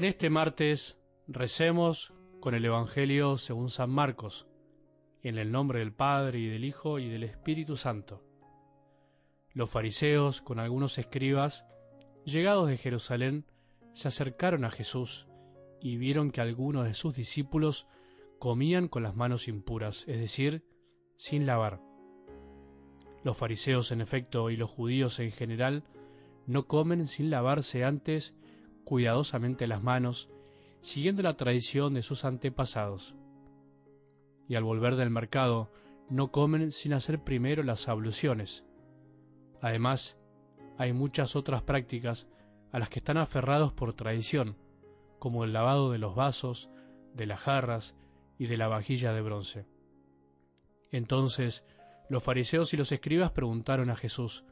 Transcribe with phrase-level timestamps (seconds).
[0.00, 0.96] En este martes
[1.28, 4.46] recemos con el Evangelio según San Marcos,
[5.22, 8.24] en el nombre del Padre y del Hijo y del Espíritu Santo.
[9.52, 11.66] Los fariseos, con algunos escribas,
[12.24, 13.44] llegados de Jerusalén,
[13.92, 15.28] se acercaron a Jesús
[15.82, 17.86] y vieron que algunos de sus discípulos
[18.38, 20.64] comían con las manos impuras, es decir,
[21.18, 21.78] sin lavar.
[23.22, 25.84] Los fariseos, en efecto, y los judíos en general,
[26.46, 28.34] no comen sin lavarse antes
[28.90, 30.28] cuidadosamente las manos,
[30.80, 33.14] siguiendo la tradición de sus antepasados.
[34.48, 35.70] Y al volver del mercado,
[36.08, 38.64] no comen sin hacer primero las abluciones.
[39.60, 40.18] Además,
[40.76, 42.26] hay muchas otras prácticas
[42.72, 44.56] a las que están aferrados por tradición,
[45.20, 46.68] como el lavado de los vasos,
[47.14, 47.94] de las jarras
[48.38, 49.66] y de la vajilla de bronce.
[50.90, 51.64] Entonces,
[52.08, 54.44] los fariseos y los escribas preguntaron a Jesús,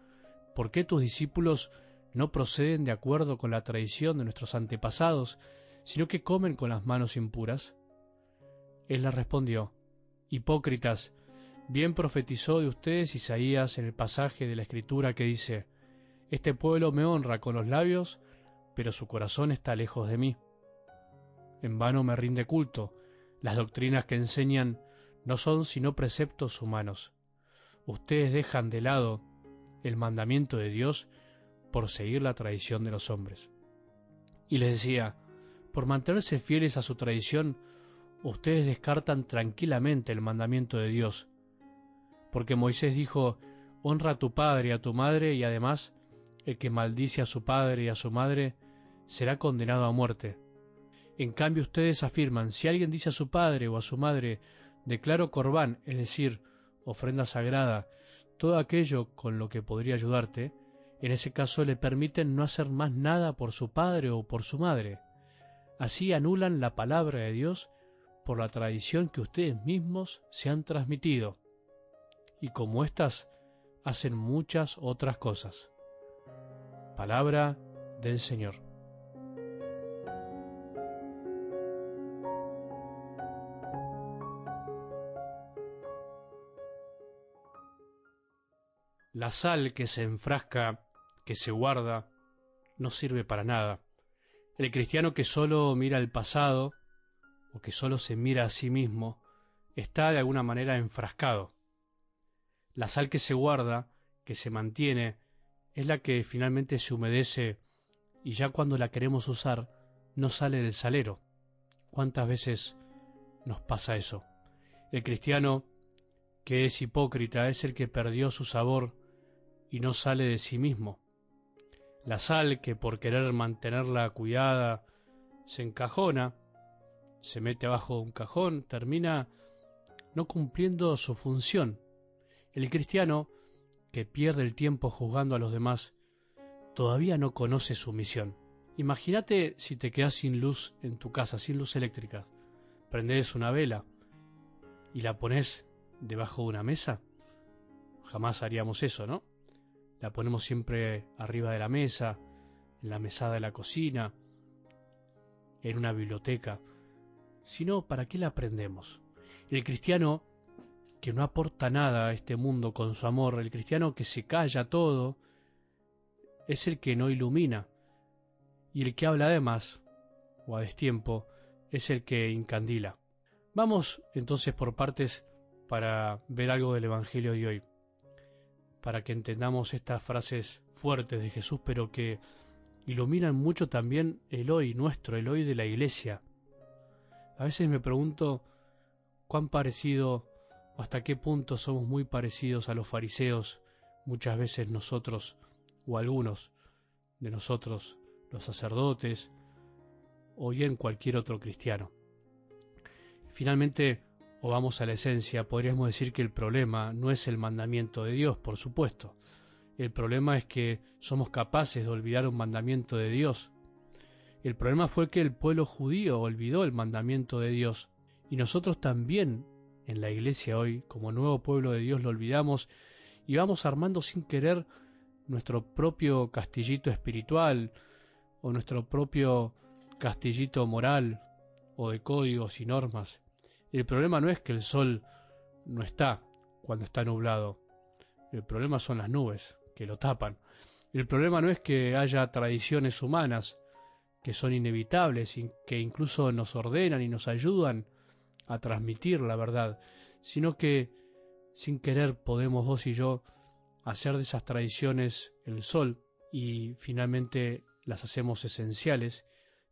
[0.55, 1.73] ¿por qué tus discípulos
[2.19, 5.39] no proceden de acuerdo con la tradición de nuestros antepasados,
[5.85, 7.77] sino que comen con las manos impuras?
[8.89, 9.73] Él les respondió,
[10.29, 11.15] Hipócritas,
[11.69, 15.67] bien profetizó de ustedes Isaías en el pasaje de la Escritura que dice,
[16.33, 18.19] Este pueblo me honra con los labios,
[18.75, 20.37] pero su corazón está lejos de mí.
[21.63, 22.95] En vano me rinde culto,
[23.41, 24.81] las doctrinas que enseñan
[25.25, 27.13] no son sino preceptos humanos.
[27.87, 29.21] Ustedes dejan de lado
[29.85, 31.07] el mandamiento de Dios
[31.71, 33.51] por seguir la tradición de los hombres.
[34.49, 35.17] Y les decía,
[35.73, 37.57] por mantenerse fieles a su tradición,
[38.23, 41.29] ustedes descartan tranquilamente el mandamiento de Dios,
[42.33, 43.39] porque Moisés dijo,
[43.83, 45.95] honra a tu padre y a tu madre, y además,
[46.45, 48.57] el que maldice a su padre y a su madre,
[49.07, 50.39] será condenado a muerte.
[51.17, 54.41] En cambio ustedes afirman, si alguien dice a su padre o a su madre,
[54.85, 56.41] declaro corbán, es decir,
[56.85, 57.87] ofrenda sagrada,
[58.39, 60.53] todo aquello con lo que podría ayudarte,
[61.01, 64.59] en ese caso le permiten no hacer más nada por su padre o por su
[64.59, 64.99] madre.
[65.79, 67.71] Así anulan la palabra de Dios
[68.25, 71.39] por la tradición que ustedes mismos se han transmitido.
[72.41, 73.29] Y como éstas,
[73.85, 75.71] hacen muchas otras cosas.
[76.97, 77.57] Palabra
[78.03, 78.57] del Señor.
[89.13, 90.88] La sal que se enfrasca
[91.29, 92.09] que se guarda
[92.79, 93.83] no sirve para nada.
[94.57, 96.73] El cristiano que solo mira el pasado
[97.53, 99.21] o que solo se mira a sí mismo
[99.77, 101.53] está de alguna manera enfrascado.
[102.75, 103.91] La sal que se guarda,
[104.25, 105.19] que se mantiene,
[105.75, 107.61] es la que finalmente se humedece
[108.25, 109.69] y ya cuando la queremos usar
[110.15, 111.21] no sale del salero.
[111.91, 112.75] ¿Cuántas veces
[113.45, 114.25] nos pasa eso?
[114.93, 115.67] El cristiano
[116.45, 118.97] que es hipócrita es el que perdió su sabor
[119.71, 120.99] y no sale de sí mismo.
[122.09, 124.83] La sal que por querer mantenerla cuidada
[125.45, 126.35] se encajona,
[127.21, 129.29] se mete abajo de un cajón, termina
[130.15, 131.79] no cumpliendo su función.
[132.55, 133.29] El cristiano,
[133.93, 135.95] que pierde el tiempo juzgando a los demás,
[136.75, 138.35] todavía no conoce su misión.
[138.79, 142.27] Imagínate si te quedas sin luz en tu casa, sin luz eléctrica.
[142.91, 143.85] Prendes una vela
[144.95, 145.67] y la pones
[146.01, 147.03] debajo de una mesa.
[148.05, 149.23] Jamás haríamos eso, ¿no?
[150.01, 152.19] La ponemos siempre arriba de la mesa,
[152.83, 154.13] en la mesada de la cocina,
[155.63, 156.61] en una biblioteca.
[157.45, 159.01] Si no, ¿para qué la aprendemos?
[159.51, 160.23] El cristiano
[161.01, 164.69] que no aporta nada a este mundo con su amor, el cristiano que se calla
[164.69, 165.17] todo,
[166.47, 167.67] es el que no ilumina.
[168.73, 169.81] Y el que habla además,
[170.47, 171.27] o a destiempo,
[171.71, 172.97] es el que incandila.
[173.55, 175.25] Vamos entonces por partes
[175.69, 177.63] para ver algo del Evangelio de hoy
[178.83, 182.19] para que entendamos estas frases fuertes de Jesús, pero que
[182.87, 186.23] iluminan mucho también el hoy nuestro, el hoy de la iglesia.
[187.39, 188.43] A veces me pregunto
[189.27, 190.27] cuán parecido
[190.77, 193.61] o hasta qué punto somos muy parecidos a los fariseos,
[194.07, 195.37] muchas veces nosotros
[195.87, 196.51] o algunos
[197.19, 197.99] de nosotros,
[198.31, 199.31] los sacerdotes,
[200.37, 201.91] o bien cualquier otro cristiano.
[203.33, 204.01] Finalmente,
[204.41, 208.13] o vamos a la esencia, podríamos decir que el problema no es el mandamiento de
[208.13, 209.17] Dios, por supuesto.
[209.77, 213.51] El problema es que somos capaces de olvidar un mandamiento de Dios.
[214.45, 217.89] El problema fue que el pueblo judío olvidó el mandamiento de Dios
[218.31, 219.45] y nosotros también
[219.87, 222.69] en la iglesia hoy, como nuevo pueblo de Dios, lo olvidamos
[223.27, 224.67] y vamos armando sin querer
[225.27, 227.73] nuestro propio castillito espiritual
[228.41, 229.55] o nuestro propio
[229.99, 231.21] castillito moral
[231.77, 233.21] o de códigos y normas
[233.73, 235.03] el problema no es que el sol
[235.67, 236.23] no está
[236.63, 237.61] cuando está nublado.
[238.33, 240.39] El problema son las nubes que lo tapan.
[240.93, 243.59] El problema no es que haya tradiciones humanas
[244.23, 247.87] que son inevitables y que incluso nos ordenan y nos ayudan
[248.47, 249.79] a transmitir la verdad,
[250.21, 250.91] sino que
[251.53, 253.23] sin querer podemos vos y yo
[253.85, 259.25] hacer de esas tradiciones el sol y finalmente las hacemos esenciales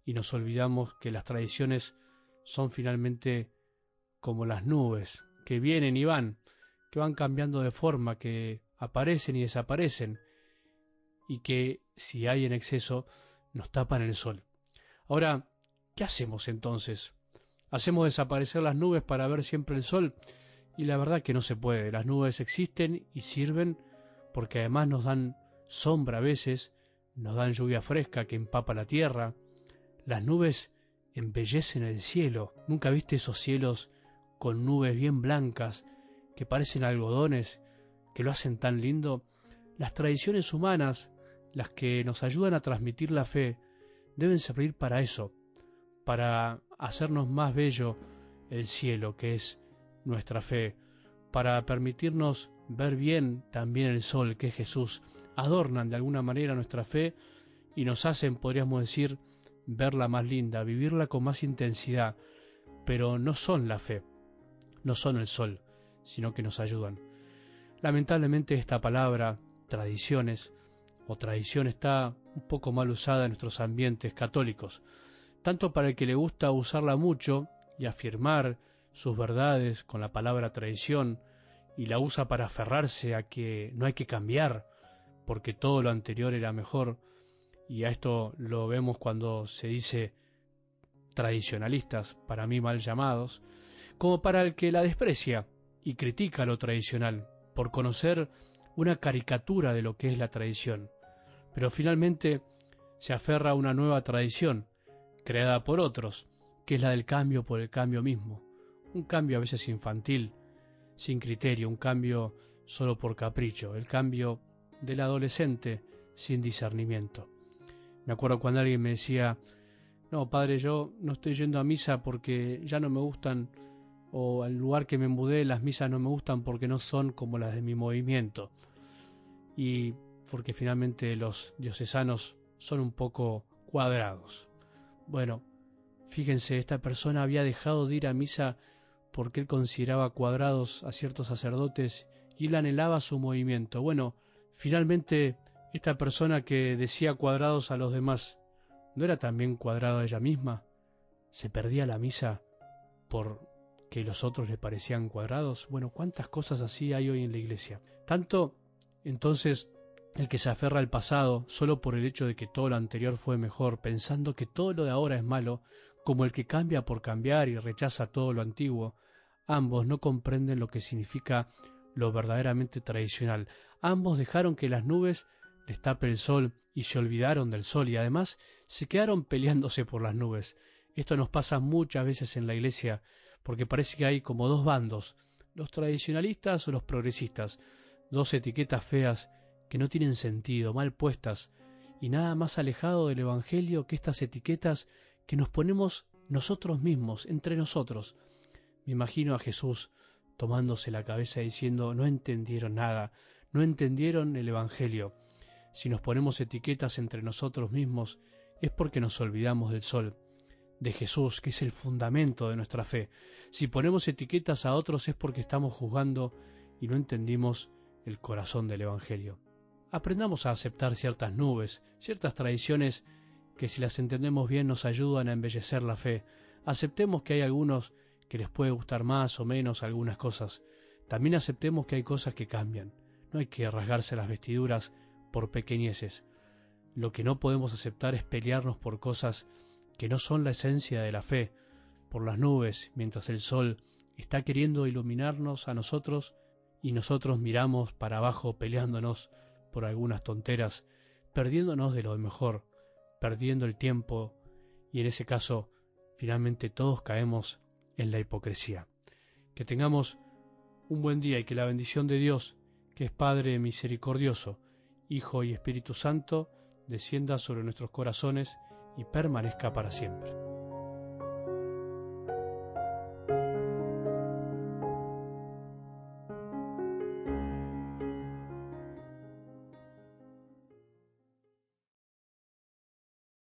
[0.04, 1.96] y nos olvidamos que las tradiciones
[2.44, 3.50] son finalmente
[4.26, 6.36] como las nubes, que vienen y van,
[6.90, 10.18] que van cambiando de forma, que aparecen y desaparecen,
[11.28, 13.06] y que si hay en exceso
[13.52, 14.42] nos tapan el sol.
[15.06, 15.48] Ahora,
[15.94, 17.14] ¿qué hacemos entonces?
[17.70, 20.16] ¿Hacemos desaparecer las nubes para ver siempre el sol?
[20.76, 21.92] Y la verdad que no se puede.
[21.92, 23.78] Las nubes existen y sirven
[24.34, 25.36] porque además nos dan
[25.68, 26.72] sombra a veces,
[27.14, 29.36] nos dan lluvia fresca que empapa la tierra.
[30.04, 30.72] Las nubes
[31.14, 32.54] embellecen el cielo.
[32.66, 33.88] ¿Nunca viste esos cielos
[34.38, 35.84] con nubes bien blancas
[36.34, 37.60] que parecen algodones,
[38.14, 39.22] que lo hacen tan lindo?
[39.78, 41.10] Las tradiciones humanas,
[41.52, 43.56] las que nos ayudan a transmitir la fe,
[44.16, 45.32] deben servir para eso,
[46.04, 47.96] para hacernos más bello
[48.50, 49.60] el cielo, que es
[50.04, 50.76] nuestra fe,
[51.30, 55.02] para permitirnos ver bien también el sol, que es Jesús,
[55.36, 57.14] adornan de alguna manera nuestra fe
[57.74, 59.18] y nos hacen, podríamos decir,
[59.66, 62.16] verla más linda, vivirla con más intensidad,
[62.84, 64.02] pero no son la fe,
[64.86, 65.60] no son el sol,
[66.04, 67.00] sino que nos ayudan.
[67.82, 70.54] Lamentablemente esta palabra, tradiciones,
[71.08, 74.82] o tradición está un poco mal usada en nuestros ambientes católicos,
[75.42, 77.48] tanto para el que le gusta usarla mucho
[77.80, 78.58] y afirmar
[78.92, 81.18] sus verdades con la palabra tradición,
[81.76, 84.66] y la usa para aferrarse a que no hay que cambiar,
[85.26, 86.96] porque todo lo anterior era mejor,
[87.68, 90.14] y a esto lo vemos cuando se dice
[91.14, 93.42] tradicionalistas, para mí mal llamados,
[93.98, 95.46] como para el que la desprecia
[95.82, 98.28] y critica lo tradicional, por conocer
[98.76, 100.90] una caricatura de lo que es la tradición,
[101.54, 102.42] pero finalmente
[102.98, 104.66] se aferra a una nueva tradición,
[105.24, 106.28] creada por otros,
[106.66, 108.42] que es la del cambio por el cambio mismo,
[108.92, 110.32] un cambio a veces infantil,
[110.96, 112.34] sin criterio, un cambio
[112.64, 114.40] solo por capricho, el cambio
[114.80, 115.82] del adolescente
[116.14, 117.30] sin discernimiento.
[118.04, 119.38] Me acuerdo cuando alguien me decía,
[120.10, 123.48] no, padre, yo no estoy yendo a misa porque ya no me gustan,
[124.18, 127.36] o al lugar que me mudé, las misas no me gustan porque no son como
[127.36, 128.50] las de mi movimiento.
[129.58, 129.92] Y
[130.30, 134.48] porque finalmente los diocesanos son un poco cuadrados.
[135.06, 135.42] Bueno,
[136.08, 138.56] fíjense, esta persona había dejado de ir a misa
[139.12, 142.06] porque él consideraba cuadrados a ciertos sacerdotes
[142.38, 143.82] y él anhelaba su movimiento.
[143.82, 144.14] Bueno,
[144.56, 145.36] finalmente
[145.74, 148.38] esta persona que decía cuadrados a los demás,
[148.94, 150.64] ¿no era también cuadrada ella misma?
[151.28, 152.40] ¿Se perdía la misa
[153.08, 153.55] por
[153.96, 155.68] que los otros le parecían cuadrados?
[155.70, 157.80] Bueno, ¿cuántas cosas así hay hoy en la iglesia?
[158.06, 158.54] Tanto
[159.04, 159.70] entonces
[160.16, 163.16] el que se aferra al pasado solo por el hecho de que todo lo anterior
[163.16, 165.62] fue mejor, pensando que todo lo de ahora es malo,
[166.04, 168.96] como el que cambia por cambiar y rechaza todo lo antiguo,
[169.46, 171.48] ambos no comprenden lo que significa
[171.94, 173.48] lo verdaderamente tradicional.
[173.80, 175.26] Ambos dejaron que las nubes
[175.66, 180.02] les tape el sol y se olvidaron del sol y además se quedaron peleándose por
[180.02, 180.58] las nubes.
[180.96, 183.00] Esto nos pasa muchas veces en la iglesia
[183.46, 185.14] porque parece que hay como dos bandos,
[185.54, 187.60] los tradicionalistas o los progresistas,
[188.10, 189.30] dos etiquetas feas
[189.68, 191.52] que no tienen sentido, mal puestas,
[192.00, 194.88] y nada más alejado del Evangelio que estas etiquetas
[195.26, 198.16] que nos ponemos nosotros mismos, entre nosotros.
[198.84, 199.92] Me imagino a Jesús
[200.36, 203.12] tomándose la cabeza diciendo, no entendieron nada,
[203.52, 205.14] no entendieron el Evangelio.
[205.72, 208.18] Si nos ponemos etiquetas entre nosotros mismos
[208.60, 210.16] es porque nos olvidamos del sol,
[210.80, 213.08] de Jesús, que es el fundamento de nuestra fe.
[213.50, 216.34] Si ponemos etiquetas a otros es porque estamos juzgando
[216.80, 217.70] y no entendimos
[218.04, 219.38] el corazón del Evangelio.
[219.90, 223.04] Aprendamos a aceptar ciertas nubes, ciertas tradiciones
[223.56, 226.24] que si las entendemos bien nos ayudan a embellecer la fe.
[226.64, 227.92] Aceptemos que hay algunos
[228.28, 230.62] que les puede gustar más o menos algunas cosas.
[231.08, 232.92] También aceptemos que hay cosas que cambian.
[233.32, 234.92] No hay que rasgarse las vestiduras
[235.32, 236.24] por pequeñeces.
[236.94, 239.46] Lo que no podemos aceptar es pelearnos por cosas
[239.96, 241.52] que no son la esencia de la fe,
[242.08, 243.78] por las nubes, mientras el sol
[244.16, 246.34] está queriendo iluminarnos a nosotros
[246.82, 249.30] y nosotros miramos para abajo peleándonos
[249.72, 250.84] por algunas tonteras,
[251.32, 252.64] perdiéndonos de lo mejor,
[253.20, 254.34] perdiendo el tiempo
[254.92, 255.70] y en ese caso
[256.16, 257.60] finalmente todos caemos
[257.96, 258.88] en la hipocresía.
[259.54, 260.18] Que tengamos
[260.88, 262.56] un buen día y que la bendición de Dios,
[262.94, 264.58] que es Padre misericordioso,
[265.08, 266.50] Hijo y Espíritu Santo,
[266.86, 268.56] descienda sobre nuestros corazones
[268.96, 270.45] y permanezca para siempre.